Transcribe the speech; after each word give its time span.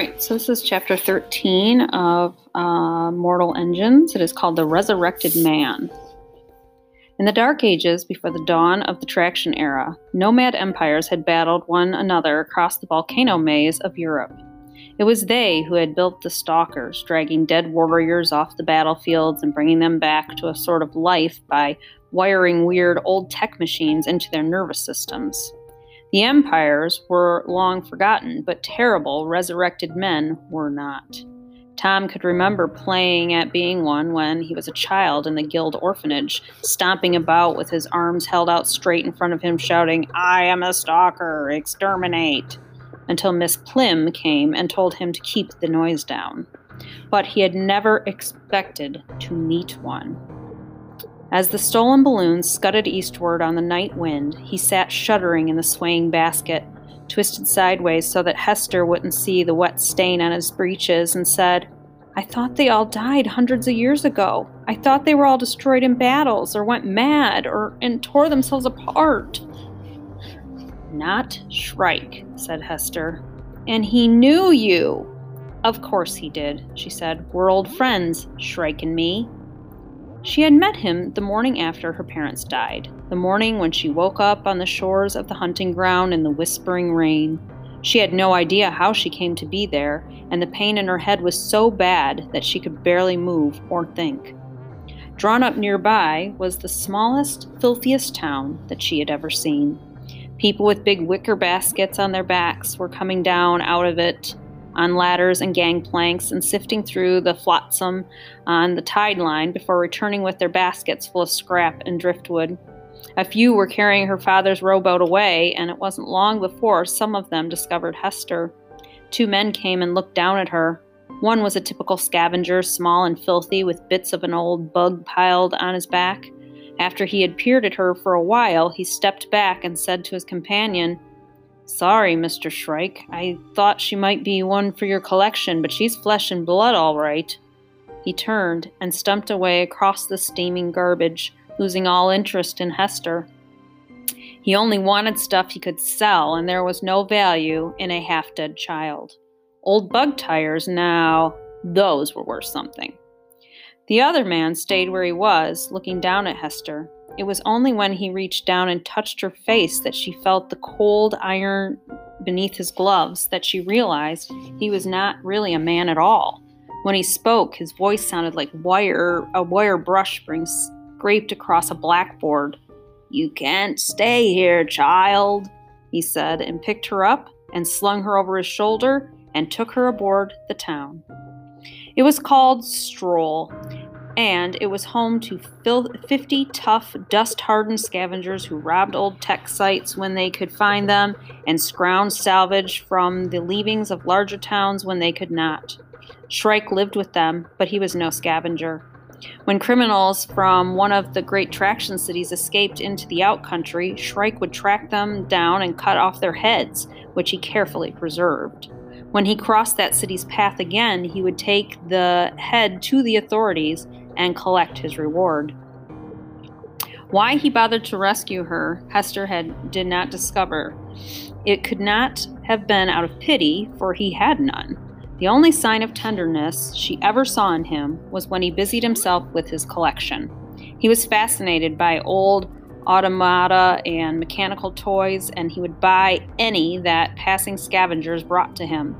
right, 0.00 0.22
so 0.22 0.32
this 0.32 0.48
is 0.48 0.62
chapter 0.62 0.96
13 0.96 1.82
of 1.90 2.34
uh, 2.54 3.10
Mortal 3.10 3.54
Engines. 3.54 4.14
It 4.14 4.22
is 4.22 4.32
called 4.32 4.56
The 4.56 4.64
Resurrected 4.64 5.36
Man. 5.36 5.90
In 7.18 7.26
the 7.26 7.32
Dark 7.32 7.62
Ages, 7.62 8.06
before 8.06 8.30
the 8.30 8.42
dawn 8.46 8.80
of 8.84 8.98
the 9.00 9.04
Traction 9.04 9.52
era, 9.58 9.94
nomad 10.14 10.54
empires 10.54 11.06
had 11.06 11.26
battled 11.26 11.64
one 11.66 11.92
another 11.92 12.40
across 12.40 12.78
the 12.78 12.86
volcano 12.86 13.36
maze 13.36 13.78
of 13.80 13.98
Europe. 13.98 14.32
It 14.98 15.04
was 15.04 15.26
they 15.26 15.62
who 15.64 15.74
had 15.74 15.94
built 15.94 16.22
the 16.22 16.30
stalkers, 16.30 17.04
dragging 17.06 17.44
dead 17.44 17.70
warriors 17.70 18.32
off 18.32 18.56
the 18.56 18.62
battlefields 18.62 19.42
and 19.42 19.52
bringing 19.52 19.80
them 19.80 19.98
back 19.98 20.34
to 20.38 20.48
a 20.48 20.54
sort 20.54 20.82
of 20.82 20.96
life 20.96 21.40
by 21.46 21.76
wiring 22.10 22.64
weird 22.64 22.98
old 23.04 23.30
tech 23.30 23.60
machines 23.60 24.06
into 24.06 24.30
their 24.30 24.42
nervous 24.42 24.78
systems. 24.78 25.52
The 26.12 26.22
empires 26.22 27.02
were 27.08 27.44
long 27.46 27.82
forgotten, 27.82 28.42
but 28.42 28.62
terrible, 28.62 29.28
resurrected 29.28 29.94
men 29.94 30.38
were 30.50 30.70
not. 30.70 31.22
Tom 31.76 32.08
could 32.08 32.24
remember 32.24 32.68
playing 32.68 33.32
at 33.32 33.52
being 33.52 33.84
one 33.84 34.12
when 34.12 34.42
he 34.42 34.54
was 34.54 34.68
a 34.68 34.72
child 34.72 35.26
in 35.26 35.34
the 35.34 35.42
guild 35.42 35.78
orphanage, 35.80 36.42
stomping 36.62 37.16
about 37.16 37.56
with 37.56 37.70
his 37.70 37.86
arms 37.86 38.26
held 38.26 38.50
out 38.50 38.68
straight 38.68 39.06
in 39.06 39.12
front 39.12 39.32
of 39.32 39.40
him, 39.40 39.56
shouting, 39.56 40.06
I 40.12 40.44
am 40.44 40.62
a 40.62 40.74
stalker, 40.74 41.50
exterminate, 41.50 42.58
until 43.08 43.32
Miss 43.32 43.56
Plim 43.56 44.12
came 44.12 44.52
and 44.52 44.68
told 44.68 44.94
him 44.94 45.10
to 45.12 45.20
keep 45.20 45.58
the 45.60 45.68
noise 45.68 46.04
down. 46.04 46.46
But 47.10 47.24
he 47.24 47.40
had 47.40 47.54
never 47.54 48.02
expected 48.06 49.02
to 49.20 49.34
meet 49.34 49.78
one. 49.78 50.18
As 51.32 51.48
the 51.48 51.58
stolen 51.58 52.02
balloon 52.02 52.42
scudded 52.42 52.88
eastward 52.88 53.40
on 53.40 53.54
the 53.54 53.62
night 53.62 53.96
wind, 53.96 54.36
he 54.38 54.56
sat 54.56 54.90
shuddering 54.90 55.48
in 55.48 55.56
the 55.56 55.62
swaying 55.62 56.10
basket, 56.10 56.64
twisted 57.08 57.46
sideways 57.46 58.06
so 58.06 58.22
that 58.22 58.36
Hester 58.36 58.84
wouldn't 58.84 59.14
see 59.14 59.44
the 59.44 59.54
wet 59.54 59.80
stain 59.80 60.20
on 60.20 60.32
his 60.32 60.50
breeches, 60.50 61.14
and 61.14 61.26
said, 61.26 61.68
I 62.16 62.22
thought 62.22 62.56
they 62.56 62.68
all 62.68 62.84
died 62.84 63.28
hundreds 63.28 63.68
of 63.68 63.74
years 63.74 64.04
ago. 64.04 64.48
I 64.66 64.74
thought 64.74 65.04
they 65.04 65.14
were 65.14 65.26
all 65.26 65.38
destroyed 65.38 65.84
in 65.84 65.94
battles, 65.94 66.56
or 66.56 66.64
went 66.64 66.84
mad, 66.84 67.46
or 67.46 67.76
and 67.80 68.02
tore 68.02 68.28
themselves 68.28 68.66
apart. 68.66 69.40
Not 70.92 71.40
Shrike, 71.48 72.24
said 72.34 72.60
Hester. 72.60 73.22
And 73.68 73.84
he 73.84 74.08
knew 74.08 74.50
you. 74.50 75.06
Of 75.62 75.82
course 75.82 76.16
he 76.16 76.28
did, 76.28 76.64
she 76.74 76.90
said. 76.90 77.24
We're 77.32 77.50
old 77.50 77.72
friends, 77.76 78.26
Shrike 78.38 78.82
and 78.82 78.96
me. 78.96 79.28
She 80.22 80.42
had 80.42 80.52
met 80.52 80.76
him 80.76 81.12
the 81.14 81.22
morning 81.22 81.60
after 81.60 81.92
her 81.92 82.04
parents 82.04 82.44
died, 82.44 82.88
the 83.08 83.16
morning 83.16 83.58
when 83.58 83.72
she 83.72 83.88
woke 83.88 84.20
up 84.20 84.46
on 84.46 84.58
the 84.58 84.66
shores 84.66 85.16
of 85.16 85.28
the 85.28 85.34
hunting 85.34 85.72
ground 85.72 86.12
in 86.12 86.22
the 86.22 86.30
whispering 86.30 86.92
rain. 86.92 87.38
She 87.82 87.98
had 87.98 88.12
no 88.12 88.34
idea 88.34 88.70
how 88.70 88.92
she 88.92 89.08
came 89.08 89.34
to 89.36 89.46
be 89.46 89.64
there, 89.64 90.06
and 90.30 90.42
the 90.42 90.46
pain 90.46 90.76
in 90.76 90.88
her 90.88 90.98
head 90.98 91.22
was 91.22 91.42
so 91.42 91.70
bad 91.70 92.28
that 92.32 92.44
she 92.44 92.60
could 92.60 92.84
barely 92.84 93.16
move 93.16 93.60
or 93.70 93.86
think. 93.86 94.34
Drawn 95.16 95.42
up 95.42 95.56
nearby 95.56 96.34
was 96.36 96.58
the 96.58 96.68
smallest, 96.68 97.48
filthiest 97.58 98.14
town 98.14 98.62
that 98.68 98.82
she 98.82 98.98
had 98.98 99.10
ever 99.10 99.30
seen. 99.30 99.78
People 100.36 100.66
with 100.66 100.84
big 100.84 101.00
wicker 101.00 101.36
baskets 101.36 101.98
on 101.98 102.12
their 102.12 102.24
backs 102.24 102.78
were 102.78 102.88
coming 102.88 103.22
down 103.22 103.62
out 103.62 103.86
of 103.86 103.98
it 103.98 104.34
on 104.74 104.94
ladders 104.94 105.40
and 105.40 105.54
gangplanks 105.54 106.30
and 106.30 106.44
sifting 106.44 106.82
through 106.82 107.20
the 107.20 107.34
flotsam 107.34 108.04
on 108.46 108.74
the 108.74 108.82
tide 108.82 109.18
line 109.18 109.52
before 109.52 109.78
returning 109.78 110.22
with 110.22 110.38
their 110.38 110.48
baskets 110.48 111.06
full 111.06 111.22
of 111.22 111.30
scrap 111.30 111.82
and 111.86 112.00
driftwood. 112.00 112.56
A 113.16 113.24
few 113.24 113.52
were 113.52 113.66
carrying 113.66 114.06
her 114.06 114.18
father's 114.18 114.62
rowboat 114.62 115.00
away, 115.00 115.54
and 115.54 115.70
it 115.70 115.78
wasn't 115.78 116.08
long 116.08 116.40
before 116.40 116.84
some 116.84 117.14
of 117.14 117.30
them 117.30 117.48
discovered 117.48 117.94
Hester. 117.94 118.52
Two 119.10 119.26
men 119.26 119.52
came 119.52 119.82
and 119.82 119.94
looked 119.94 120.14
down 120.14 120.38
at 120.38 120.48
her. 120.48 120.82
One 121.20 121.42
was 121.42 121.56
a 121.56 121.60
typical 121.60 121.96
scavenger, 121.96 122.62
small 122.62 123.04
and 123.04 123.18
filthy, 123.18 123.64
with 123.64 123.88
bits 123.88 124.12
of 124.12 124.22
an 124.22 124.32
old 124.32 124.72
bug 124.72 125.04
piled 125.04 125.54
on 125.54 125.74
his 125.74 125.86
back. 125.86 126.24
After 126.78 127.04
he 127.04 127.20
had 127.20 127.36
peered 127.36 127.66
at 127.66 127.74
her 127.74 127.94
for 127.94 128.14
a 128.14 128.22
while, 128.22 128.70
he 128.70 128.84
stepped 128.84 129.30
back 129.30 129.64
and 129.64 129.78
said 129.78 130.04
to 130.04 130.14
his 130.14 130.24
companion, 130.24 130.98
Sorry, 131.70 132.16
Mr. 132.16 132.50
Shrike. 132.50 133.04
I 133.10 133.38
thought 133.54 133.80
she 133.80 133.96
might 133.96 134.24
be 134.24 134.42
one 134.42 134.72
for 134.72 134.86
your 134.86 135.00
collection, 135.00 135.62
but 135.62 135.72
she's 135.72 135.96
flesh 135.96 136.30
and 136.30 136.44
blood, 136.44 136.74
all 136.74 136.96
right. 136.96 137.38
He 138.04 138.12
turned 138.12 138.70
and 138.80 138.94
stumped 138.94 139.30
away 139.30 139.62
across 139.62 140.06
the 140.06 140.18
steaming 140.18 140.72
garbage, 140.72 141.32
losing 141.58 141.86
all 141.86 142.10
interest 142.10 142.60
in 142.60 142.70
Hester. 142.70 143.28
He 144.42 144.54
only 144.54 144.78
wanted 144.78 145.18
stuff 145.18 145.52
he 145.52 145.60
could 145.60 145.80
sell, 145.80 146.34
and 146.34 146.48
there 146.48 146.64
was 146.64 146.82
no 146.82 147.04
value 147.04 147.72
in 147.78 147.90
a 147.90 148.00
half 148.00 148.34
dead 148.34 148.56
child. 148.56 149.12
Old 149.62 149.90
bug 149.90 150.16
tires, 150.16 150.66
now, 150.66 151.34
those 151.62 152.14
were 152.14 152.24
worth 152.24 152.46
something. 152.46 152.92
The 153.86 154.00
other 154.00 154.24
man 154.24 154.54
stayed 154.54 154.90
where 154.90 155.04
he 155.04 155.12
was, 155.12 155.70
looking 155.70 156.00
down 156.00 156.26
at 156.26 156.36
Hester. 156.36 156.90
It 157.18 157.24
was 157.24 157.42
only 157.44 157.72
when 157.72 157.92
he 157.92 158.10
reached 158.10 158.46
down 158.46 158.68
and 158.68 158.84
touched 158.84 159.20
her 159.20 159.30
face 159.30 159.80
that 159.80 159.94
she 159.94 160.12
felt 160.24 160.48
the 160.48 160.56
cold 160.56 161.14
iron 161.20 161.78
beneath 162.24 162.56
his 162.56 162.70
gloves 162.70 163.26
that 163.28 163.44
she 163.44 163.60
realized 163.60 164.32
he 164.58 164.70
was 164.70 164.86
not 164.86 165.22
really 165.24 165.52
a 165.52 165.58
man 165.58 165.88
at 165.88 165.98
all. 165.98 166.42
When 166.82 166.94
he 166.94 167.02
spoke, 167.02 167.54
his 167.54 167.72
voice 167.72 168.06
sounded 168.06 168.34
like 168.34 168.50
wire 168.62 169.28
a 169.34 169.42
wire 169.42 169.76
brush 169.76 170.24
being 170.26 170.46
scraped 170.46 171.32
across 171.32 171.70
a 171.70 171.74
blackboard. 171.74 172.56
You 173.10 173.30
can't 173.30 173.78
stay 173.78 174.32
here, 174.32 174.64
child, 174.64 175.48
he 175.90 176.00
said, 176.00 176.40
and 176.40 176.62
picked 176.62 176.86
her 176.86 177.04
up 177.04 177.28
and 177.52 177.66
slung 177.66 178.02
her 178.02 178.16
over 178.16 178.38
his 178.38 178.46
shoulder 178.46 179.12
and 179.34 179.50
took 179.50 179.72
her 179.72 179.88
aboard 179.88 180.32
the 180.48 180.54
town. 180.54 181.02
It 181.96 182.02
was 182.02 182.18
called 182.18 182.64
Strole, 182.64 183.52
and 184.16 184.56
it 184.60 184.66
was 184.66 184.84
home 184.84 185.20
to 185.20 185.38
50 185.38 186.44
tough, 186.46 186.96
dust 187.08 187.40
hardened 187.40 187.80
scavengers 187.80 188.44
who 188.44 188.56
robbed 188.56 188.96
old 188.96 189.20
tech 189.20 189.48
sites 189.48 189.96
when 189.96 190.14
they 190.14 190.30
could 190.30 190.52
find 190.52 190.88
them 190.88 191.14
and 191.46 191.58
scrounged 191.58 192.12
salvage 192.12 192.80
from 192.80 193.26
the 193.26 193.40
leavings 193.40 193.90
of 193.90 194.06
larger 194.06 194.36
towns 194.36 194.84
when 194.84 194.98
they 194.98 195.12
could 195.12 195.30
not. 195.30 195.78
Shrike 196.28 196.70
lived 196.70 196.96
with 196.96 197.12
them, 197.12 197.46
but 197.58 197.68
he 197.68 197.78
was 197.78 197.94
no 197.94 198.10
scavenger. 198.10 198.84
When 199.44 199.58
criminals 199.58 200.24
from 200.24 200.76
one 200.76 200.92
of 200.92 201.12
the 201.12 201.22
great 201.22 201.52
traction 201.52 201.98
cities 201.98 202.32
escaped 202.32 202.80
into 202.80 203.06
the 203.08 203.20
outcountry, 203.20 203.98
Shrike 203.98 204.40
would 204.40 204.52
track 204.52 204.90
them 204.90 205.24
down 205.28 205.62
and 205.62 205.76
cut 205.76 205.96
off 205.96 206.20
their 206.20 206.32
heads, 206.32 206.88
which 207.14 207.30
he 207.30 207.38
carefully 207.38 207.90
preserved. 207.90 208.70
When 209.10 209.24
he 209.24 209.34
crossed 209.34 209.76
that 209.76 209.94
city's 209.94 210.24
path 210.26 210.60
again, 210.60 211.02
he 211.04 211.20
would 211.20 211.36
take 211.36 211.76
the 211.88 212.32
head 212.36 212.80
to 212.82 213.02
the 213.02 213.16
authorities 213.16 213.86
and 214.20 214.36
collect 214.36 214.76
his 214.76 214.98
reward. 214.98 215.54
Why 217.10 217.36
he 217.36 217.48
bothered 217.48 217.86
to 217.86 217.96
rescue 217.96 218.44
her, 218.44 218.84
Hester 218.88 219.26
had 219.26 219.70
did 219.70 219.86
not 219.86 220.10
discover. 220.10 220.76
It 221.46 221.64
could 221.64 221.80
not 221.80 222.26
have 222.44 222.66
been 222.66 222.90
out 222.90 223.02
of 223.02 223.18
pity, 223.18 223.70
for 223.78 223.94
he 223.94 224.12
had 224.12 224.38
none. 224.38 224.76
The 225.18 225.26
only 225.26 225.50
sign 225.50 225.82
of 225.82 225.94
tenderness 225.94 226.74
she 226.74 226.98
ever 227.02 227.24
saw 227.24 227.54
in 227.54 227.64
him 227.64 227.98
was 228.10 228.28
when 228.28 228.42
he 228.42 228.50
busied 228.50 228.82
himself 228.82 229.26
with 229.32 229.48
his 229.48 229.64
collection. 229.64 230.30
He 230.78 230.88
was 230.88 231.06
fascinated 231.06 231.78
by 231.78 232.00
old 232.00 232.50
automata 232.86 233.80
and 233.86 234.18
mechanical 234.18 234.70
toys, 234.72 235.30
and 235.30 235.50
he 235.50 235.60
would 235.60 235.80
buy 235.80 236.26
any 236.38 236.78
that 236.78 237.16
passing 237.16 237.56
scavengers 237.56 238.22
brought 238.22 238.54
to 238.56 238.66
him. 238.66 238.94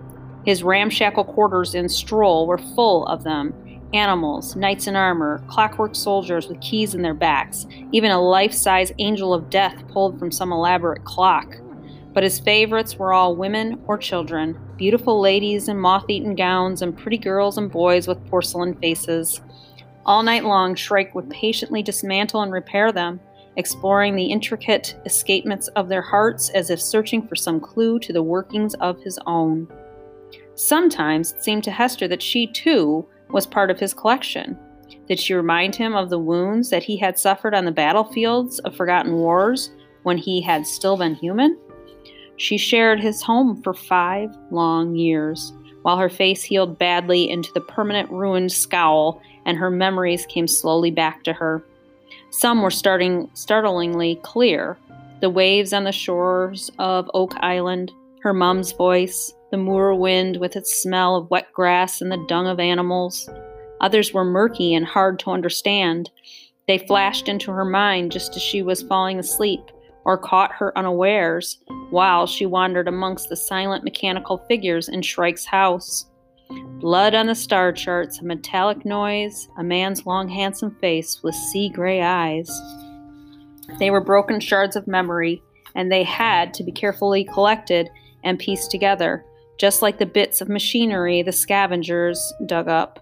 His 0.46 0.62
ramshackle 0.62 1.24
quarters 1.24 1.74
in 1.74 1.88
Strole 1.88 2.46
were 2.46 2.58
full 2.58 3.06
of 3.06 3.22
them, 3.24 3.54
animals, 3.94 4.56
knights 4.56 4.86
in 4.86 4.96
armor, 4.96 5.42
clockwork 5.48 5.94
soldiers 5.94 6.48
with 6.48 6.60
keys 6.60 6.94
in 6.94 7.02
their 7.02 7.14
backs, 7.14 7.66
even 7.92 8.10
a 8.10 8.20
life 8.20 8.52
size 8.52 8.92
angel 8.98 9.34
of 9.34 9.50
death 9.50 9.76
pulled 9.88 10.18
from 10.18 10.30
some 10.30 10.52
elaborate 10.52 11.04
clock. 11.04 11.56
But 12.12 12.24
his 12.24 12.40
favorites 12.40 12.96
were 12.96 13.12
all 13.12 13.36
women 13.36 13.80
or 13.86 13.96
children, 13.96 14.58
beautiful 14.76 15.20
ladies 15.20 15.68
in 15.68 15.78
moth 15.78 16.08
eaten 16.08 16.34
gowns, 16.34 16.82
and 16.82 16.96
pretty 16.96 17.18
girls 17.18 17.58
and 17.58 17.70
boys 17.70 18.08
with 18.08 18.24
porcelain 18.28 18.74
faces. 18.74 19.40
All 20.04 20.22
night 20.22 20.44
long, 20.44 20.74
Shrike 20.74 21.14
would 21.14 21.30
patiently 21.30 21.82
dismantle 21.82 22.42
and 22.42 22.52
repair 22.52 22.90
them, 22.90 23.20
exploring 23.56 24.16
the 24.16 24.26
intricate 24.26 24.96
escapements 25.06 25.68
of 25.76 25.88
their 25.88 26.02
hearts 26.02 26.50
as 26.50 26.70
if 26.70 26.80
searching 26.80 27.26
for 27.26 27.36
some 27.36 27.60
clue 27.60 27.98
to 28.00 28.12
the 28.12 28.22
workings 28.22 28.74
of 28.74 29.00
his 29.02 29.18
own. 29.26 29.68
Sometimes 30.54 31.32
it 31.32 31.44
seemed 31.44 31.64
to 31.64 31.70
Hester 31.70 32.08
that 32.08 32.22
she, 32.22 32.46
too, 32.46 33.06
was 33.32 33.46
part 33.46 33.70
of 33.70 33.78
his 33.78 33.94
collection? 33.94 34.58
Did 35.06 35.18
she 35.18 35.34
remind 35.34 35.74
him 35.74 35.94
of 35.94 36.10
the 36.10 36.18
wounds 36.18 36.70
that 36.70 36.82
he 36.82 36.96
had 36.96 37.18
suffered 37.18 37.54
on 37.54 37.64
the 37.64 37.72
battlefields 37.72 38.58
of 38.60 38.76
forgotten 38.76 39.14
wars 39.14 39.70
when 40.02 40.18
he 40.18 40.40
had 40.40 40.66
still 40.66 40.96
been 40.96 41.14
human? 41.14 41.58
She 42.36 42.56
shared 42.56 43.00
his 43.00 43.20
home 43.20 43.60
for 43.62 43.74
five 43.74 44.34
long 44.50 44.94
years, 44.96 45.52
while 45.82 45.98
her 45.98 46.08
face 46.08 46.42
healed 46.42 46.78
badly 46.78 47.28
into 47.28 47.52
the 47.52 47.60
permanent 47.60 48.10
ruined 48.10 48.52
scowl 48.52 49.20
and 49.44 49.58
her 49.58 49.70
memories 49.70 50.26
came 50.26 50.46
slowly 50.46 50.90
back 50.90 51.24
to 51.24 51.32
her. 51.32 51.64
Some 52.30 52.62
were 52.62 52.70
starting 52.70 53.28
startlingly 53.34 54.16
clear. 54.22 54.78
The 55.20 55.30
waves 55.30 55.72
on 55.72 55.84
the 55.84 55.92
shores 55.92 56.70
of 56.78 57.10
Oak 57.12 57.34
Island, 57.40 57.92
her 58.22 58.32
mum's 58.32 58.72
voice, 58.72 59.34
the 59.50 59.56
moor 59.56 59.94
wind 59.94 60.36
with 60.36 60.56
its 60.56 60.82
smell 60.82 61.16
of 61.16 61.30
wet 61.30 61.52
grass 61.52 62.00
and 62.00 62.10
the 62.10 62.24
dung 62.28 62.46
of 62.46 62.60
animals. 62.60 63.28
Others 63.80 64.12
were 64.12 64.24
murky 64.24 64.74
and 64.74 64.86
hard 64.86 65.18
to 65.20 65.30
understand. 65.30 66.10
They 66.68 66.78
flashed 66.78 67.28
into 67.28 67.50
her 67.50 67.64
mind 67.64 68.12
just 68.12 68.36
as 68.36 68.42
she 68.42 68.62
was 68.62 68.82
falling 68.82 69.18
asleep, 69.18 69.60
or 70.04 70.16
caught 70.16 70.52
her 70.52 70.76
unawares 70.78 71.58
while 71.90 72.26
she 72.26 72.46
wandered 72.46 72.88
amongst 72.88 73.28
the 73.28 73.36
silent 73.36 73.84
mechanical 73.84 74.38
figures 74.48 74.88
in 74.88 75.02
Shrike's 75.02 75.44
house. 75.44 76.06
Blood 76.80 77.14
on 77.14 77.26
the 77.26 77.34
star 77.34 77.72
charts, 77.72 78.20
a 78.20 78.24
metallic 78.24 78.84
noise, 78.84 79.48
a 79.58 79.62
man's 79.62 80.06
long, 80.06 80.28
handsome 80.28 80.76
face 80.80 81.22
with 81.22 81.34
sea 81.34 81.68
gray 81.68 82.02
eyes. 82.02 82.50
They 83.78 83.90
were 83.90 84.02
broken 84.02 84.40
shards 84.40 84.74
of 84.74 84.86
memory, 84.86 85.42
and 85.74 85.92
they 85.92 86.02
had 86.02 86.52
to 86.54 86.64
be 86.64 86.72
carefully 86.72 87.24
collected 87.24 87.88
and 88.24 88.38
pieced 88.38 88.70
together, 88.70 89.24
just 89.60 89.82
like 89.82 89.98
the 89.98 90.06
bits 90.06 90.40
of 90.40 90.48
machinery 90.48 91.20
the 91.22 91.30
scavengers 91.30 92.32
dug 92.46 92.66
up. 92.66 92.98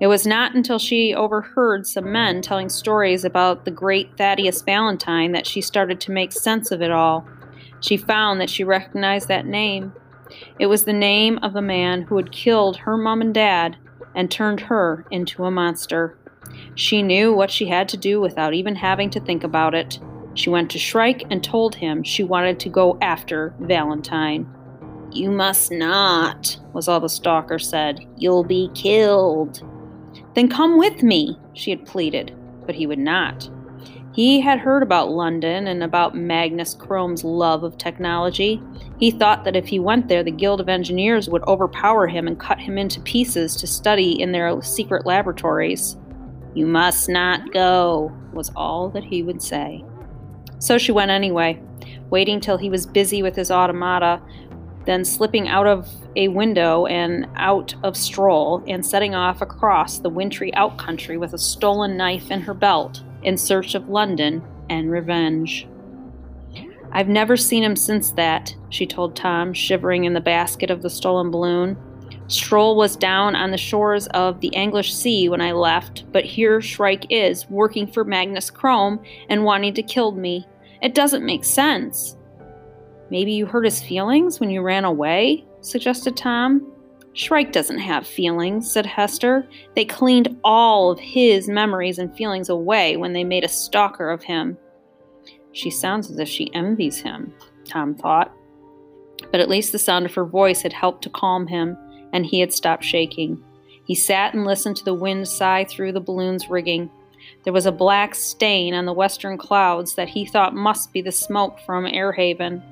It 0.00 0.06
was 0.06 0.26
not 0.26 0.54
until 0.54 0.78
she 0.78 1.14
overheard 1.14 1.86
some 1.86 2.10
men 2.10 2.40
telling 2.40 2.70
stories 2.70 3.26
about 3.26 3.66
the 3.66 3.70
great 3.70 4.16
Thaddeus 4.16 4.62
Valentine 4.62 5.32
that 5.32 5.46
she 5.46 5.60
started 5.60 6.00
to 6.00 6.10
make 6.10 6.32
sense 6.32 6.70
of 6.70 6.80
it 6.80 6.90
all. 6.90 7.28
She 7.80 7.98
found 7.98 8.40
that 8.40 8.48
she 8.48 8.64
recognized 8.64 9.28
that 9.28 9.44
name. 9.44 9.92
It 10.58 10.68
was 10.68 10.84
the 10.84 10.94
name 10.94 11.38
of 11.42 11.52
the 11.52 11.60
man 11.60 12.00
who 12.00 12.16
had 12.16 12.32
killed 12.32 12.78
her 12.78 12.96
mom 12.96 13.20
and 13.20 13.34
dad 13.34 13.76
and 14.14 14.30
turned 14.30 14.60
her 14.60 15.04
into 15.10 15.44
a 15.44 15.50
monster. 15.50 16.16
She 16.74 17.02
knew 17.02 17.34
what 17.34 17.50
she 17.50 17.68
had 17.68 17.86
to 17.90 17.98
do 17.98 18.18
without 18.18 18.54
even 18.54 18.76
having 18.76 19.10
to 19.10 19.20
think 19.20 19.44
about 19.44 19.74
it. 19.74 20.00
She 20.32 20.48
went 20.48 20.70
to 20.70 20.78
Shrike 20.78 21.24
and 21.30 21.44
told 21.44 21.74
him 21.74 22.02
she 22.02 22.24
wanted 22.24 22.58
to 22.60 22.70
go 22.70 22.96
after 23.02 23.54
Valentine. 23.60 24.50
You 25.12 25.30
must 25.30 25.70
not, 25.70 26.58
was 26.72 26.88
all 26.88 27.00
the 27.00 27.08
stalker 27.08 27.58
said. 27.58 28.06
You'll 28.16 28.44
be 28.44 28.70
killed. 28.74 29.62
Then 30.34 30.48
come 30.48 30.78
with 30.78 31.02
me, 31.02 31.38
she 31.52 31.70
had 31.70 31.84
pleaded, 31.84 32.34
but 32.64 32.74
he 32.74 32.86
would 32.86 32.98
not. 32.98 33.50
He 34.14 34.40
had 34.40 34.58
heard 34.58 34.82
about 34.82 35.10
London 35.10 35.66
and 35.66 35.82
about 35.82 36.14
Magnus 36.14 36.74
Crome's 36.74 37.24
love 37.24 37.62
of 37.62 37.78
technology. 37.78 38.62
He 38.98 39.10
thought 39.10 39.44
that 39.44 39.56
if 39.56 39.66
he 39.66 39.78
went 39.78 40.08
there, 40.08 40.22
the 40.22 40.30
Guild 40.30 40.60
of 40.60 40.68
Engineers 40.68 41.28
would 41.28 41.42
overpower 41.44 42.06
him 42.06 42.26
and 42.26 42.38
cut 42.38 42.58
him 42.58 42.76
into 42.76 43.00
pieces 43.00 43.56
to 43.56 43.66
study 43.66 44.20
in 44.20 44.32
their 44.32 44.60
secret 44.62 45.06
laboratories. 45.06 45.96
You 46.54 46.66
must 46.66 47.08
not 47.08 47.52
go, 47.52 48.12
was 48.32 48.50
all 48.54 48.90
that 48.90 49.04
he 49.04 49.22
would 49.22 49.42
say. 49.42 49.82
So 50.58 50.76
she 50.76 50.92
went 50.92 51.10
anyway, 51.10 51.60
waiting 52.10 52.38
till 52.38 52.58
he 52.58 52.68
was 52.68 52.86
busy 52.86 53.22
with 53.22 53.34
his 53.34 53.50
automata, 53.50 54.20
then 54.84 55.04
slipping 55.04 55.48
out 55.48 55.66
of 55.66 55.88
a 56.16 56.28
window 56.28 56.86
and 56.86 57.26
out 57.36 57.74
of 57.82 57.96
Strole 57.96 58.62
and 58.66 58.84
setting 58.84 59.14
off 59.14 59.40
across 59.40 59.98
the 59.98 60.10
wintry 60.10 60.52
out 60.54 60.78
country 60.78 61.16
with 61.16 61.34
a 61.34 61.38
stolen 61.38 61.96
knife 61.96 62.30
in 62.30 62.40
her 62.40 62.54
belt 62.54 63.02
in 63.22 63.36
search 63.36 63.74
of 63.74 63.88
London 63.88 64.42
and 64.68 64.90
revenge. 64.90 65.66
I've 66.92 67.08
never 67.08 67.36
seen 67.36 67.62
him 67.62 67.76
since 67.76 68.10
that, 68.12 68.54
she 68.68 68.86
told 68.86 69.16
Tom, 69.16 69.54
shivering 69.54 70.04
in 70.04 70.12
the 70.12 70.20
basket 70.20 70.70
of 70.70 70.82
the 70.82 70.90
stolen 70.90 71.30
balloon. 71.30 71.76
Strole 72.26 72.76
was 72.76 72.96
down 72.96 73.34
on 73.34 73.50
the 73.50 73.58
shores 73.58 74.06
of 74.08 74.40
the 74.40 74.48
English 74.48 74.94
Sea 74.94 75.28
when 75.28 75.40
I 75.40 75.52
left, 75.52 76.04
but 76.12 76.24
here 76.24 76.60
Shrike 76.60 77.06
is, 77.10 77.48
working 77.48 77.86
for 77.86 78.04
Magnus 78.04 78.50
Crome 78.50 79.02
and 79.28 79.44
wanting 79.44 79.74
to 79.74 79.82
kill 79.82 80.12
me. 80.12 80.46
It 80.82 80.94
doesn't 80.94 81.24
make 81.24 81.44
sense. 81.44 82.16
Maybe 83.12 83.34
you 83.34 83.44
hurt 83.44 83.66
his 83.66 83.82
feelings 83.82 84.40
when 84.40 84.48
you 84.48 84.62
ran 84.62 84.86
away? 84.86 85.44
suggested 85.60 86.16
Tom. 86.16 86.66
Shrike 87.12 87.52
doesn't 87.52 87.76
have 87.76 88.06
feelings, 88.06 88.72
said 88.72 88.86
Hester. 88.86 89.46
They 89.76 89.84
cleaned 89.84 90.34
all 90.42 90.90
of 90.90 90.98
his 90.98 91.46
memories 91.46 91.98
and 91.98 92.16
feelings 92.16 92.48
away 92.48 92.96
when 92.96 93.12
they 93.12 93.22
made 93.22 93.44
a 93.44 93.48
stalker 93.48 94.08
of 94.08 94.22
him. 94.22 94.56
She 95.52 95.68
sounds 95.68 96.10
as 96.10 96.18
if 96.20 96.26
she 96.26 96.54
envies 96.54 97.00
him, 97.00 97.34
Tom 97.66 97.94
thought. 97.94 98.32
But 99.30 99.40
at 99.40 99.50
least 99.50 99.72
the 99.72 99.78
sound 99.78 100.06
of 100.06 100.14
her 100.14 100.24
voice 100.24 100.62
had 100.62 100.72
helped 100.72 101.02
to 101.02 101.10
calm 101.10 101.46
him, 101.46 101.76
and 102.14 102.24
he 102.24 102.40
had 102.40 102.50
stopped 102.50 102.82
shaking. 102.82 103.44
He 103.84 103.94
sat 103.94 104.32
and 104.32 104.46
listened 104.46 104.78
to 104.78 104.84
the 104.86 104.94
wind 104.94 105.28
sigh 105.28 105.64
through 105.64 105.92
the 105.92 106.00
balloon's 106.00 106.48
rigging. 106.48 106.90
There 107.44 107.52
was 107.52 107.66
a 107.66 107.72
black 107.72 108.14
stain 108.14 108.72
on 108.72 108.86
the 108.86 108.94
western 108.94 109.36
clouds 109.36 109.96
that 109.96 110.08
he 110.08 110.24
thought 110.24 110.54
must 110.54 110.94
be 110.94 111.02
the 111.02 111.12
smoke 111.12 111.58
from 111.66 111.84
Airhaven. 111.84 112.62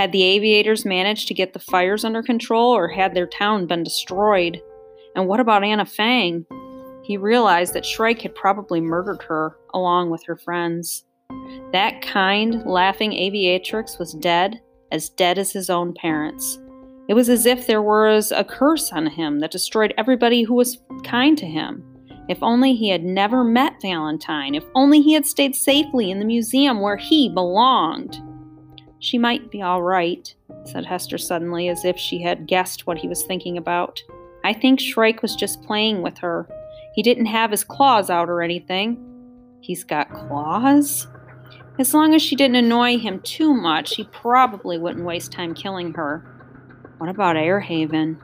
Had 0.00 0.12
the 0.12 0.22
aviators 0.22 0.86
managed 0.86 1.28
to 1.28 1.34
get 1.34 1.52
the 1.52 1.58
fires 1.58 2.06
under 2.06 2.22
control, 2.22 2.74
or 2.74 2.88
had 2.88 3.12
their 3.12 3.26
town 3.26 3.66
been 3.66 3.82
destroyed? 3.82 4.58
And 5.14 5.28
what 5.28 5.40
about 5.40 5.62
Anna 5.62 5.84
Fang? 5.84 6.46
He 7.02 7.18
realized 7.18 7.74
that 7.74 7.84
Shrike 7.84 8.22
had 8.22 8.34
probably 8.34 8.80
murdered 8.80 9.22
her, 9.24 9.58
along 9.74 10.08
with 10.08 10.24
her 10.24 10.38
friends. 10.38 11.04
That 11.72 12.00
kind, 12.00 12.64
laughing 12.64 13.10
aviatrix 13.10 13.98
was 13.98 14.14
dead, 14.14 14.62
as 14.90 15.10
dead 15.10 15.36
as 15.36 15.52
his 15.52 15.68
own 15.68 15.92
parents. 15.92 16.58
It 17.10 17.12
was 17.12 17.28
as 17.28 17.44
if 17.44 17.66
there 17.66 17.82
was 17.82 18.32
a 18.32 18.42
curse 18.42 18.92
on 18.92 19.04
him 19.04 19.40
that 19.40 19.50
destroyed 19.50 19.92
everybody 19.98 20.44
who 20.44 20.54
was 20.54 20.78
kind 21.04 21.36
to 21.36 21.46
him. 21.46 21.84
If 22.26 22.42
only 22.42 22.74
he 22.74 22.88
had 22.88 23.04
never 23.04 23.44
met 23.44 23.82
Valentine, 23.82 24.54
if 24.54 24.64
only 24.74 25.02
he 25.02 25.12
had 25.12 25.26
stayed 25.26 25.54
safely 25.54 26.10
in 26.10 26.20
the 26.20 26.24
museum 26.24 26.80
where 26.80 26.96
he 26.96 27.28
belonged. 27.28 28.18
She 29.00 29.18
might 29.18 29.50
be 29.50 29.62
all 29.62 29.82
right, 29.82 30.32
said 30.64 30.84
Hester 30.84 31.18
suddenly, 31.18 31.68
as 31.68 31.84
if 31.84 31.98
she 31.98 32.22
had 32.22 32.46
guessed 32.46 32.86
what 32.86 32.98
he 32.98 33.08
was 33.08 33.22
thinking 33.22 33.56
about. 33.56 34.02
I 34.44 34.52
think 34.52 34.78
Shrike 34.78 35.22
was 35.22 35.34
just 35.34 35.62
playing 35.62 36.02
with 36.02 36.18
her. 36.18 36.46
He 36.94 37.02
didn't 37.02 37.26
have 37.26 37.50
his 37.50 37.64
claws 37.64 38.10
out 38.10 38.28
or 38.28 38.42
anything. 38.42 38.98
He's 39.60 39.84
got 39.84 40.12
claws? 40.12 41.06
As 41.78 41.94
long 41.94 42.14
as 42.14 42.20
she 42.20 42.36
didn't 42.36 42.56
annoy 42.56 42.98
him 42.98 43.20
too 43.20 43.54
much, 43.54 43.96
he 43.96 44.04
probably 44.04 44.76
wouldn't 44.76 45.06
waste 45.06 45.32
time 45.32 45.54
killing 45.54 45.94
her. 45.94 46.22
What 46.98 47.08
about 47.08 47.36
Airhaven? 47.36 48.18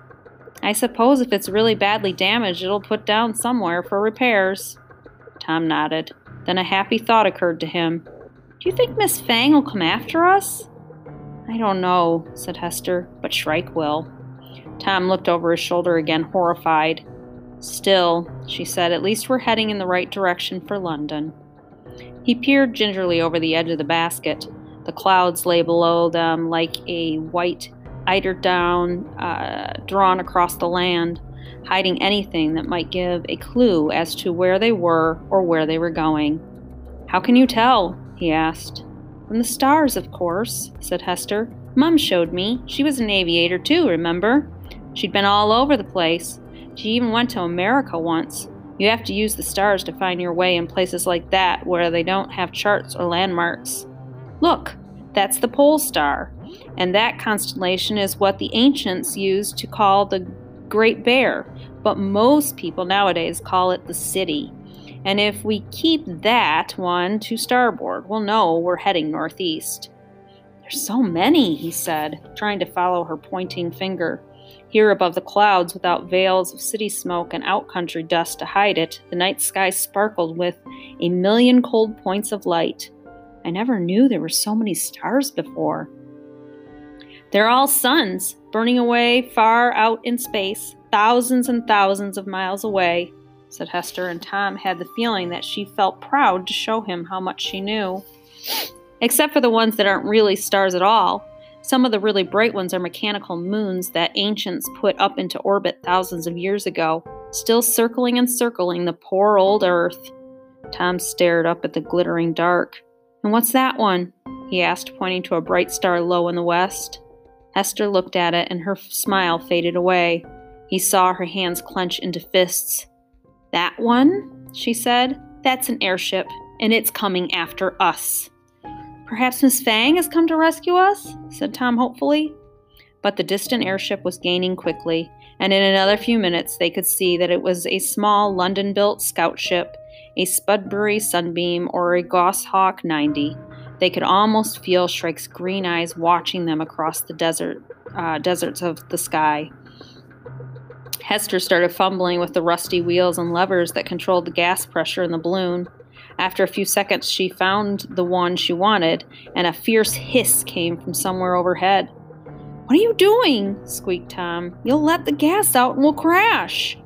I 0.62 0.72
suppose 0.72 1.20
if 1.20 1.32
it's 1.32 1.48
really 1.48 1.74
badly 1.74 2.12
damaged, 2.12 2.62
it'll 2.62 2.80
put 2.80 3.06
down 3.06 3.34
somewhere 3.34 3.82
for 3.82 4.00
repairs. 4.00 4.78
Tom 5.40 5.66
nodded. 5.68 6.12
Then 6.44 6.58
a 6.58 6.64
happy 6.64 6.98
thought 6.98 7.26
occurred 7.26 7.60
to 7.60 7.66
him. 7.66 8.06
Do 8.58 8.70
you 8.70 8.74
think 8.74 8.96
Miss 8.96 9.20
Fang 9.20 9.52
will 9.52 9.62
come 9.62 9.82
after 9.82 10.24
us? 10.24 10.68
I 11.46 11.58
don't 11.58 11.82
know, 11.82 12.26
said 12.34 12.56
Hester, 12.56 13.06
but 13.20 13.32
Shrike 13.32 13.76
will. 13.76 14.10
Tom 14.78 15.08
looked 15.08 15.28
over 15.28 15.50
his 15.50 15.60
shoulder 15.60 15.96
again, 15.98 16.22
horrified. 16.22 17.06
Still, 17.60 18.30
she 18.46 18.64
said, 18.64 18.92
at 18.92 19.02
least 19.02 19.28
we're 19.28 19.38
heading 19.38 19.68
in 19.68 19.78
the 19.78 19.86
right 19.86 20.10
direction 20.10 20.66
for 20.66 20.78
London. 20.78 21.34
He 22.24 22.34
peered 22.34 22.74
gingerly 22.74 23.20
over 23.20 23.38
the 23.38 23.54
edge 23.54 23.70
of 23.70 23.78
the 23.78 23.84
basket. 23.84 24.46
The 24.86 24.92
clouds 24.92 25.44
lay 25.44 25.60
below 25.60 26.08
them 26.08 26.48
like 26.48 26.76
a 26.88 27.18
white 27.18 27.70
eiderdown 28.06 29.06
uh, 29.20 29.84
drawn 29.86 30.18
across 30.18 30.56
the 30.56 30.68
land, 30.68 31.20
hiding 31.66 32.00
anything 32.02 32.54
that 32.54 32.66
might 32.66 32.90
give 32.90 33.24
a 33.28 33.36
clue 33.36 33.90
as 33.90 34.14
to 34.16 34.32
where 34.32 34.58
they 34.58 34.72
were 34.72 35.20
or 35.28 35.42
where 35.42 35.66
they 35.66 35.78
were 35.78 35.90
going. 35.90 36.40
How 37.08 37.20
can 37.20 37.36
you 37.36 37.46
tell? 37.46 38.00
He 38.16 38.32
asked. 38.32 38.84
From 39.28 39.38
the 39.38 39.44
stars, 39.44 39.96
of 39.96 40.10
course, 40.10 40.72
said 40.80 41.02
Hester. 41.02 41.48
Mum 41.74 41.98
showed 41.98 42.32
me. 42.32 42.62
She 42.66 42.82
was 42.82 43.00
an 43.00 43.10
aviator, 43.10 43.58
too, 43.58 43.88
remember? 43.88 44.50
She'd 44.94 45.12
been 45.12 45.24
all 45.24 45.52
over 45.52 45.76
the 45.76 45.84
place. 45.84 46.40
She 46.74 46.90
even 46.90 47.10
went 47.10 47.30
to 47.30 47.40
America 47.40 47.98
once. 47.98 48.48
You 48.78 48.88
have 48.90 49.04
to 49.04 49.14
use 49.14 49.36
the 49.36 49.42
stars 49.42 49.82
to 49.84 49.92
find 49.92 50.20
your 50.20 50.32
way 50.32 50.56
in 50.56 50.66
places 50.66 51.06
like 51.06 51.30
that 51.30 51.66
where 51.66 51.90
they 51.90 52.02
don't 52.02 52.30
have 52.30 52.52
charts 52.52 52.94
or 52.94 53.04
landmarks. 53.04 53.86
Look, 54.40 54.74
that's 55.14 55.38
the 55.38 55.48
pole 55.48 55.78
star, 55.78 56.32
and 56.76 56.94
that 56.94 57.18
constellation 57.18 57.96
is 57.96 58.18
what 58.18 58.38
the 58.38 58.50
ancients 58.52 59.16
used 59.16 59.56
to 59.58 59.66
call 59.66 60.04
the 60.04 60.20
Great 60.68 61.04
Bear, 61.04 61.46
but 61.82 61.98
most 61.98 62.56
people 62.56 62.84
nowadays 62.84 63.40
call 63.40 63.70
it 63.70 63.86
the 63.86 63.94
city. 63.94 64.52
And 65.04 65.20
if 65.20 65.44
we 65.44 65.60
keep 65.70 66.04
that 66.22 66.72
one 66.76 67.20
to 67.20 67.36
starboard, 67.36 68.08
we'll 68.08 68.20
know 68.20 68.58
we're 68.58 68.76
heading 68.76 69.10
northeast. 69.10 69.90
There's 70.62 70.84
so 70.84 71.02
many, 71.02 71.54
he 71.54 71.70
said, 71.70 72.32
trying 72.34 72.58
to 72.58 72.66
follow 72.66 73.04
her 73.04 73.16
pointing 73.16 73.70
finger. 73.70 74.20
Here 74.68 74.90
above 74.90 75.14
the 75.14 75.20
clouds, 75.20 75.74
without 75.74 76.10
veils 76.10 76.52
of 76.52 76.60
city 76.60 76.88
smoke 76.88 77.34
and 77.34 77.44
out-country 77.44 78.02
dust 78.02 78.40
to 78.40 78.44
hide 78.44 78.78
it, 78.78 79.00
the 79.10 79.16
night 79.16 79.40
sky 79.40 79.70
sparkled 79.70 80.36
with 80.36 80.56
a 81.00 81.08
million 81.08 81.62
cold 81.62 81.96
points 81.98 82.32
of 82.32 82.46
light. 82.46 82.90
I 83.44 83.50
never 83.50 83.78
knew 83.78 84.08
there 84.08 84.20
were 84.20 84.28
so 84.28 84.56
many 84.56 84.74
stars 84.74 85.30
before. 85.30 85.88
They're 87.30 87.48
all 87.48 87.68
suns, 87.68 88.36
burning 88.50 88.78
away 88.78 89.30
far 89.30 89.72
out 89.72 90.00
in 90.04 90.18
space, 90.18 90.74
thousands 90.90 91.48
and 91.48 91.66
thousands 91.66 92.18
of 92.18 92.26
miles 92.26 92.64
away, 92.64 93.12
said 93.56 93.68
Hester, 93.68 94.08
and 94.08 94.20
Tom 94.20 94.56
had 94.56 94.78
the 94.78 94.88
feeling 94.96 95.28
that 95.30 95.44
she 95.44 95.64
felt 95.64 96.00
proud 96.00 96.46
to 96.46 96.52
show 96.52 96.80
him 96.80 97.04
how 97.04 97.20
much 97.20 97.40
she 97.40 97.60
knew. 97.60 98.02
Except 99.00 99.32
for 99.32 99.40
the 99.40 99.50
ones 99.50 99.76
that 99.76 99.86
aren't 99.86 100.06
really 100.06 100.36
stars 100.36 100.74
at 100.74 100.82
all. 100.82 101.26
Some 101.62 101.84
of 101.84 101.90
the 101.90 102.00
really 102.00 102.22
bright 102.22 102.54
ones 102.54 102.72
are 102.72 102.78
mechanical 102.78 103.36
moons 103.36 103.90
that 103.90 104.12
ancients 104.14 104.68
put 104.76 104.98
up 105.00 105.18
into 105.18 105.38
orbit 105.40 105.80
thousands 105.82 106.26
of 106.26 106.38
years 106.38 106.64
ago, 106.64 107.02
still 107.32 107.60
circling 107.60 108.18
and 108.18 108.30
circling 108.30 108.84
the 108.84 108.92
poor 108.92 109.38
old 109.38 109.64
Earth. 109.64 110.10
Tom 110.72 110.98
stared 110.98 111.44
up 111.44 111.64
at 111.64 111.72
the 111.72 111.80
glittering 111.80 112.32
dark. 112.32 112.80
And 113.24 113.32
what's 113.32 113.52
that 113.52 113.78
one? 113.78 114.12
he 114.48 114.62
asked, 114.62 114.96
pointing 114.96 115.24
to 115.24 115.34
a 115.34 115.40
bright 115.40 115.72
star 115.72 116.00
low 116.00 116.28
in 116.28 116.36
the 116.36 116.42
west. 116.42 117.00
Hester 117.56 117.88
looked 117.88 118.14
at 118.14 118.34
it, 118.34 118.48
and 118.50 118.60
her 118.60 118.76
smile 118.76 119.38
faded 119.38 119.74
away. 119.74 120.24
He 120.68 120.78
saw 120.78 121.14
her 121.14 121.24
hands 121.24 121.60
clench 121.62 121.98
into 121.98 122.20
fists. 122.20 122.86
That 123.52 123.78
one? 123.78 124.48
she 124.52 124.74
said. 124.74 125.20
That's 125.42 125.68
an 125.68 125.78
airship, 125.82 126.26
and 126.60 126.72
it's 126.72 126.90
coming 126.90 127.32
after 127.32 127.80
us. 127.80 128.30
Perhaps 129.06 129.42
Miss 129.42 129.62
Fang 129.62 129.96
has 129.96 130.08
come 130.08 130.26
to 130.26 130.36
rescue 130.36 130.74
us? 130.74 131.14
said 131.30 131.54
Tom 131.54 131.76
hopefully. 131.76 132.34
But 133.02 133.16
the 133.16 133.22
distant 133.22 133.64
airship 133.64 134.02
was 134.02 134.18
gaining 134.18 134.56
quickly, 134.56 135.08
and 135.38 135.52
in 135.52 135.62
another 135.62 135.96
few 135.96 136.18
minutes 136.18 136.56
they 136.56 136.70
could 136.70 136.86
see 136.86 137.16
that 137.18 137.30
it 137.30 137.42
was 137.42 137.66
a 137.66 137.78
small 137.78 138.34
London 138.34 138.72
built 138.72 139.00
scout 139.00 139.38
ship, 139.38 139.76
a 140.16 140.24
Spudbury 140.24 141.00
Sunbeam, 141.00 141.70
or 141.72 141.94
a 141.94 142.02
Goshawk 142.02 142.84
90. 142.84 143.36
They 143.78 143.90
could 143.90 144.02
almost 144.02 144.64
feel 144.64 144.88
Shrike's 144.88 145.28
green 145.28 145.66
eyes 145.66 145.96
watching 145.96 146.46
them 146.46 146.60
across 146.60 147.02
the 147.02 147.12
desert, 147.12 147.62
uh, 147.94 148.18
deserts 148.18 148.62
of 148.62 148.88
the 148.88 148.98
sky. 148.98 149.50
Hester 151.06 151.38
started 151.38 151.72
fumbling 151.72 152.18
with 152.18 152.32
the 152.32 152.42
rusty 152.42 152.80
wheels 152.80 153.16
and 153.16 153.32
levers 153.32 153.70
that 153.72 153.86
controlled 153.86 154.24
the 154.24 154.32
gas 154.32 154.66
pressure 154.66 155.04
in 155.04 155.12
the 155.12 155.18
balloon. 155.18 155.68
After 156.18 156.42
a 156.42 156.48
few 156.48 156.64
seconds, 156.64 157.08
she 157.08 157.28
found 157.28 157.86
the 157.88 158.02
one 158.02 158.34
she 158.34 158.52
wanted, 158.52 159.04
and 159.36 159.46
a 159.46 159.52
fierce 159.52 159.92
hiss 159.92 160.42
came 160.42 160.76
from 160.76 160.94
somewhere 160.94 161.36
overhead. 161.36 161.90
What 162.64 162.72
are 162.72 162.82
you 162.82 162.92
doing? 162.94 163.56
squeaked 163.64 164.10
Tom. 164.10 164.58
You'll 164.64 164.82
let 164.82 165.04
the 165.04 165.12
gas 165.12 165.54
out 165.54 165.76
and 165.76 165.84
we'll 165.84 165.92
crash. 165.92 166.76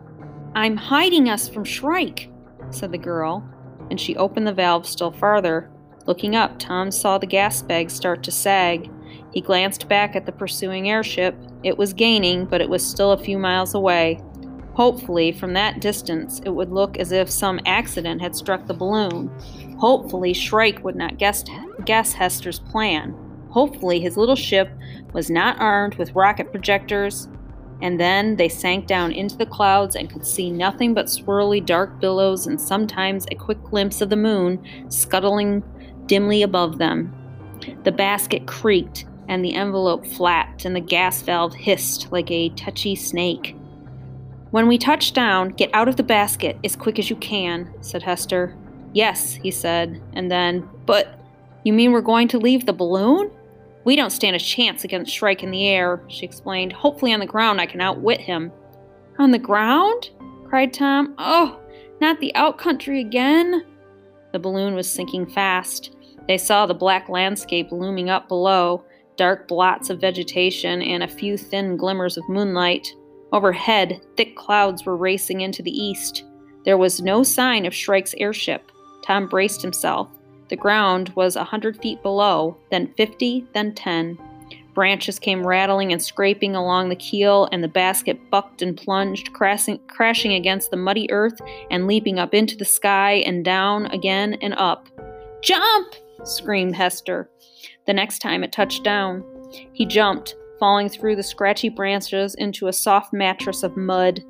I'm 0.54 0.76
hiding 0.76 1.30
us 1.30 1.48
from 1.48 1.64
Shrike, 1.64 2.30
said 2.68 2.92
the 2.92 2.98
girl, 2.98 3.42
and 3.88 3.98
she 3.98 4.16
opened 4.16 4.46
the 4.46 4.52
valve 4.52 4.86
still 4.86 5.12
farther. 5.12 5.70
Looking 6.04 6.36
up, 6.36 6.58
Tom 6.58 6.90
saw 6.90 7.16
the 7.16 7.26
gas 7.26 7.62
bag 7.62 7.90
start 7.90 8.22
to 8.24 8.30
sag. 8.30 8.90
He 9.32 9.40
glanced 9.40 9.88
back 9.88 10.16
at 10.16 10.26
the 10.26 10.32
pursuing 10.32 10.90
airship. 10.90 11.36
It 11.62 11.78
was 11.78 11.92
gaining, 11.92 12.46
but 12.46 12.60
it 12.60 12.68
was 12.68 12.86
still 12.86 13.12
a 13.12 13.22
few 13.22 13.38
miles 13.38 13.74
away. 13.74 14.20
Hopefully, 14.74 15.32
from 15.32 15.52
that 15.54 15.80
distance, 15.80 16.40
it 16.44 16.50
would 16.50 16.70
look 16.70 16.96
as 16.96 17.12
if 17.12 17.28
some 17.28 17.60
accident 17.66 18.20
had 18.20 18.34
struck 18.34 18.66
the 18.66 18.74
balloon. 18.74 19.28
Hopefully, 19.78 20.32
Shrike 20.32 20.82
would 20.84 20.96
not 20.96 21.18
guess, 21.18 21.44
guess 21.84 22.12
Hester's 22.12 22.60
plan. 22.60 23.14
Hopefully, 23.50 24.00
his 24.00 24.16
little 24.16 24.36
ship 24.36 24.70
was 25.12 25.30
not 25.30 25.60
armed 25.60 25.96
with 25.96 26.14
rocket 26.14 26.50
projectors. 26.50 27.28
And 27.82 27.98
then 27.98 28.36
they 28.36 28.48
sank 28.48 28.86
down 28.86 29.12
into 29.12 29.36
the 29.36 29.46
clouds 29.46 29.96
and 29.96 30.10
could 30.10 30.26
see 30.26 30.50
nothing 30.50 30.92
but 30.92 31.06
swirly 31.06 31.64
dark 31.64 31.98
billows 31.98 32.46
and 32.46 32.60
sometimes 32.60 33.26
a 33.30 33.34
quick 33.34 33.62
glimpse 33.62 34.00
of 34.00 34.10
the 34.10 34.16
moon 34.16 34.62
scuttling 34.88 35.62
dimly 36.06 36.42
above 36.42 36.78
them. 36.78 37.14
The 37.84 37.92
basket 37.92 38.46
creaked 38.46 39.06
and 39.30 39.44
the 39.44 39.54
envelope 39.54 40.04
flapped 40.04 40.64
and 40.64 40.74
the 40.74 40.80
gas 40.80 41.22
valve 41.22 41.54
hissed 41.54 42.10
like 42.10 42.28
a 42.32 42.48
touchy 42.50 42.96
snake. 42.96 43.56
When 44.50 44.66
we 44.66 44.76
touch 44.76 45.12
down, 45.12 45.50
get 45.50 45.70
out 45.72 45.86
of 45.86 45.96
the 45.96 46.02
basket 46.02 46.58
as 46.64 46.74
quick 46.74 46.98
as 46.98 47.08
you 47.08 47.14
can, 47.16 47.72
said 47.80 48.02
Hester. 48.02 48.56
Yes, 48.92 49.34
he 49.34 49.52
said, 49.52 50.02
and 50.14 50.28
then, 50.32 50.68
but 50.84 51.20
you 51.62 51.72
mean 51.72 51.92
we're 51.92 52.00
going 52.00 52.26
to 52.28 52.38
leave 52.38 52.66
the 52.66 52.72
balloon? 52.72 53.30
We 53.84 53.94
don't 53.94 54.10
stand 54.10 54.34
a 54.34 54.40
chance 54.40 54.82
against 54.82 55.14
Shrike 55.14 55.44
in 55.44 55.52
the 55.52 55.68
air, 55.68 56.02
she 56.08 56.26
explained. 56.26 56.72
Hopefully 56.72 57.12
on 57.12 57.20
the 57.20 57.26
ground 57.26 57.60
I 57.60 57.66
can 57.66 57.80
outwit 57.80 58.20
him. 58.20 58.50
On 59.20 59.30
the 59.30 59.38
ground? 59.38 60.10
cried 60.48 60.74
Tom. 60.74 61.14
Oh, 61.18 61.60
not 62.00 62.18
the 62.18 62.34
out 62.34 62.58
country 62.58 63.00
again. 63.00 63.64
The 64.32 64.40
balloon 64.40 64.74
was 64.74 64.90
sinking 64.90 65.26
fast. 65.26 65.94
They 66.26 66.36
saw 66.36 66.66
the 66.66 66.74
black 66.74 67.08
landscape 67.08 67.70
looming 67.70 68.10
up 68.10 68.26
below, 68.26 68.84
dark 69.20 69.46
blots 69.46 69.90
of 69.90 70.00
vegetation 70.00 70.80
and 70.80 71.02
a 71.02 71.08
few 71.08 71.36
thin 71.36 71.76
glimmers 71.76 72.16
of 72.16 72.26
moonlight. 72.26 72.90
Overhead, 73.32 74.00
thick 74.16 74.34
clouds 74.34 74.86
were 74.86 74.96
racing 74.96 75.42
into 75.42 75.62
the 75.62 75.70
east. 75.70 76.24
There 76.64 76.78
was 76.78 77.02
no 77.02 77.22
sign 77.22 77.66
of 77.66 77.74
Shrike's 77.74 78.14
airship. 78.16 78.72
Tom 79.04 79.28
braced 79.28 79.60
himself. 79.60 80.08
The 80.48 80.56
ground 80.56 81.10
was 81.16 81.36
a 81.36 81.44
hundred 81.44 81.76
feet 81.82 82.02
below, 82.02 82.56
then 82.70 82.94
fifty, 82.96 83.46
then 83.52 83.74
ten. 83.74 84.16
Branches 84.72 85.18
came 85.18 85.46
rattling 85.46 85.92
and 85.92 86.02
scraping 86.02 86.56
along 86.56 86.88
the 86.88 86.96
keel, 86.96 87.46
and 87.52 87.62
the 87.62 87.68
basket 87.68 88.30
bucked 88.30 88.62
and 88.62 88.74
plunged, 88.74 89.34
crashing, 89.34 89.80
crashing 89.86 90.32
against 90.32 90.70
the 90.70 90.78
muddy 90.78 91.10
earth 91.10 91.38
and 91.70 91.86
leaping 91.86 92.18
up 92.18 92.32
into 92.32 92.56
the 92.56 92.64
sky 92.64 93.16
and 93.26 93.44
down 93.44 93.84
again 93.88 94.38
and 94.40 94.54
up. 94.54 94.88
Jump! 95.42 95.94
screamed 96.24 96.74
Hester. 96.74 97.28
The 97.90 97.94
next 97.94 98.20
time 98.20 98.44
it 98.44 98.52
touched 98.52 98.84
down, 98.84 99.24
he 99.72 99.84
jumped, 99.84 100.36
falling 100.60 100.88
through 100.88 101.16
the 101.16 101.24
scratchy 101.24 101.68
branches 101.68 102.36
into 102.36 102.68
a 102.68 102.72
soft 102.72 103.12
mattress 103.12 103.64
of 103.64 103.76
mud. 103.76 104.22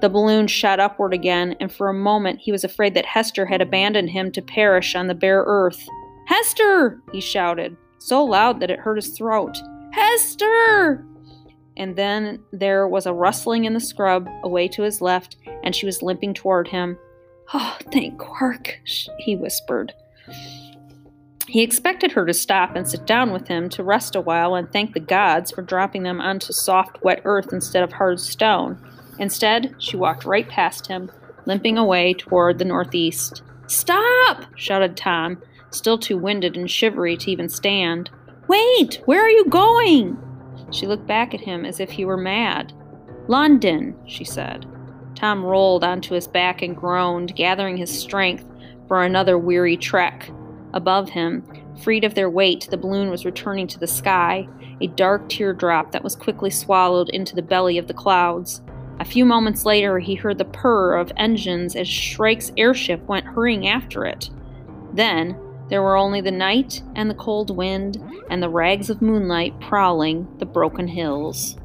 The 0.00 0.08
balloon 0.08 0.46
shot 0.46 0.78
upward 0.78 1.12
again, 1.12 1.56
and 1.58 1.72
for 1.72 1.88
a 1.88 1.92
moment 1.92 2.38
he 2.38 2.52
was 2.52 2.62
afraid 2.62 2.94
that 2.94 3.04
Hester 3.04 3.44
had 3.44 3.60
abandoned 3.60 4.10
him 4.10 4.30
to 4.30 4.40
perish 4.40 4.94
on 4.94 5.08
the 5.08 5.16
bare 5.16 5.42
earth. 5.48 5.84
Hester! 6.28 7.02
he 7.10 7.20
shouted, 7.20 7.76
so 7.98 8.24
loud 8.24 8.60
that 8.60 8.70
it 8.70 8.78
hurt 8.78 8.94
his 8.94 9.08
throat. 9.18 9.58
Hester! 9.90 11.04
And 11.76 11.96
then 11.96 12.38
there 12.52 12.86
was 12.86 13.06
a 13.06 13.12
rustling 13.12 13.64
in 13.64 13.74
the 13.74 13.80
scrub 13.80 14.28
away 14.44 14.68
to 14.68 14.82
his 14.82 15.02
left, 15.02 15.38
and 15.64 15.74
she 15.74 15.86
was 15.86 16.04
limping 16.04 16.34
toward 16.34 16.68
him. 16.68 16.96
Oh, 17.52 17.78
thank 17.90 18.16
Quirke, 18.16 18.78
he 19.18 19.34
whispered. 19.34 19.92
He 21.48 21.62
expected 21.62 22.12
her 22.12 22.26
to 22.26 22.34
stop 22.34 22.76
and 22.76 22.86
sit 22.86 23.06
down 23.06 23.32
with 23.32 23.48
him 23.48 23.70
to 23.70 23.82
rest 23.82 24.14
a 24.14 24.20
while 24.20 24.54
and 24.54 24.70
thank 24.70 24.92
the 24.92 25.00
gods 25.00 25.50
for 25.50 25.62
dropping 25.62 26.02
them 26.02 26.20
onto 26.20 26.52
soft, 26.52 27.02
wet 27.02 27.22
earth 27.24 27.54
instead 27.54 27.82
of 27.82 27.92
hard 27.92 28.20
stone. 28.20 28.78
Instead, 29.18 29.74
she 29.78 29.96
walked 29.96 30.26
right 30.26 30.46
past 30.46 30.88
him, 30.88 31.10
limping 31.46 31.78
away 31.78 32.12
toward 32.12 32.58
the 32.58 32.66
northeast. 32.66 33.42
Stop! 33.66 34.44
shouted 34.56 34.94
Tom, 34.94 35.42
still 35.70 35.96
too 35.96 36.18
winded 36.18 36.54
and 36.54 36.70
shivery 36.70 37.16
to 37.16 37.30
even 37.30 37.48
stand. 37.48 38.10
Wait! 38.46 39.00
Where 39.06 39.22
are 39.22 39.30
you 39.30 39.46
going? 39.46 40.18
She 40.70 40.86
looked 40.86 41.06
back 41.06 41.32
at 41.32 41.40
him 41.40 41.64
as 41.64 41.80
if 41.80 41.90
he 41.90 42.04
were 42.04 42.18
mad. 42.18 42.74
London, 43.26 43.96
she 44.06 44.24
said. 44.24 44.66
Tom 45.14 45.42
rolled 45.42 45.82
onto 45.82 46.14
his 46.14 46.28
back 46.28 46.60
and 46.60 46.76
groaned, 46.76 47.34
gathering 47.34 47.78
his 47.78 47.90
strength 47.90 48.44
for 48.86 49.02
another 49.02 49.38
weary 49.38 49.76
trek. 49.76 50.30
Above 50.74 51.10
him, 51.10 51.42
freed 51.82 52.04
of 52.04 52.14
their 52.14 52.30
weight, 52.30 52.68
the 52.70 52.76
balloon 52.76 53.10
was 53.10 53.24
returning 53.24 53.66
to 53.66 53.78
the 53.78 53.86
sky, 53.86 54.46
a 54.80 54.86
dark 54.86 55.28
teardrop 55.28 55.92
that 55.92 56.04
was 56.04 56.16
quickly 56.16 56.50
swallowed 56.50 57.08
into 57.10 57.34
the 57.34 57.42
belly 57.42 57.78
of 57.78 57.86
the 57.86 57.94
clouds. 57.94 58.60
A 59.00 59.04
few 59.04 59.24
moments 59.24 59.64
later, 59.64 59.98
he 59.98 60.14
heard 60.14 60.38
the 60.38 60.44
purr 60.44 60.96
of 60.96 61.12
engines 61.16 61.76
as 61.76 61.86
Shrike's 61.86 62.52
airship 62.56 63.06
went 63.06 63.26
hurrying 63.26 63.68
after 63.68 64.04
it. 64.04 64.28
Then, 64.92 65.36
there 65.68 65.82
were 65.82 65.96
only 65.96 66.20
the 66.20 66.30
night 66.30 66.82
and 66.96 67.08
the 67.08 67.14
cold 67.14 67.56
wind 67.56 68.02
and 68.30 68.42
the 68.42 68.48
rags 68.48 68.90
of 68.90 69.02
moonlight 69.02 69.58
prowling 69.60 70.26
the 70.38 70.46
broken 70.46 70.88
hills. 70.88 71.56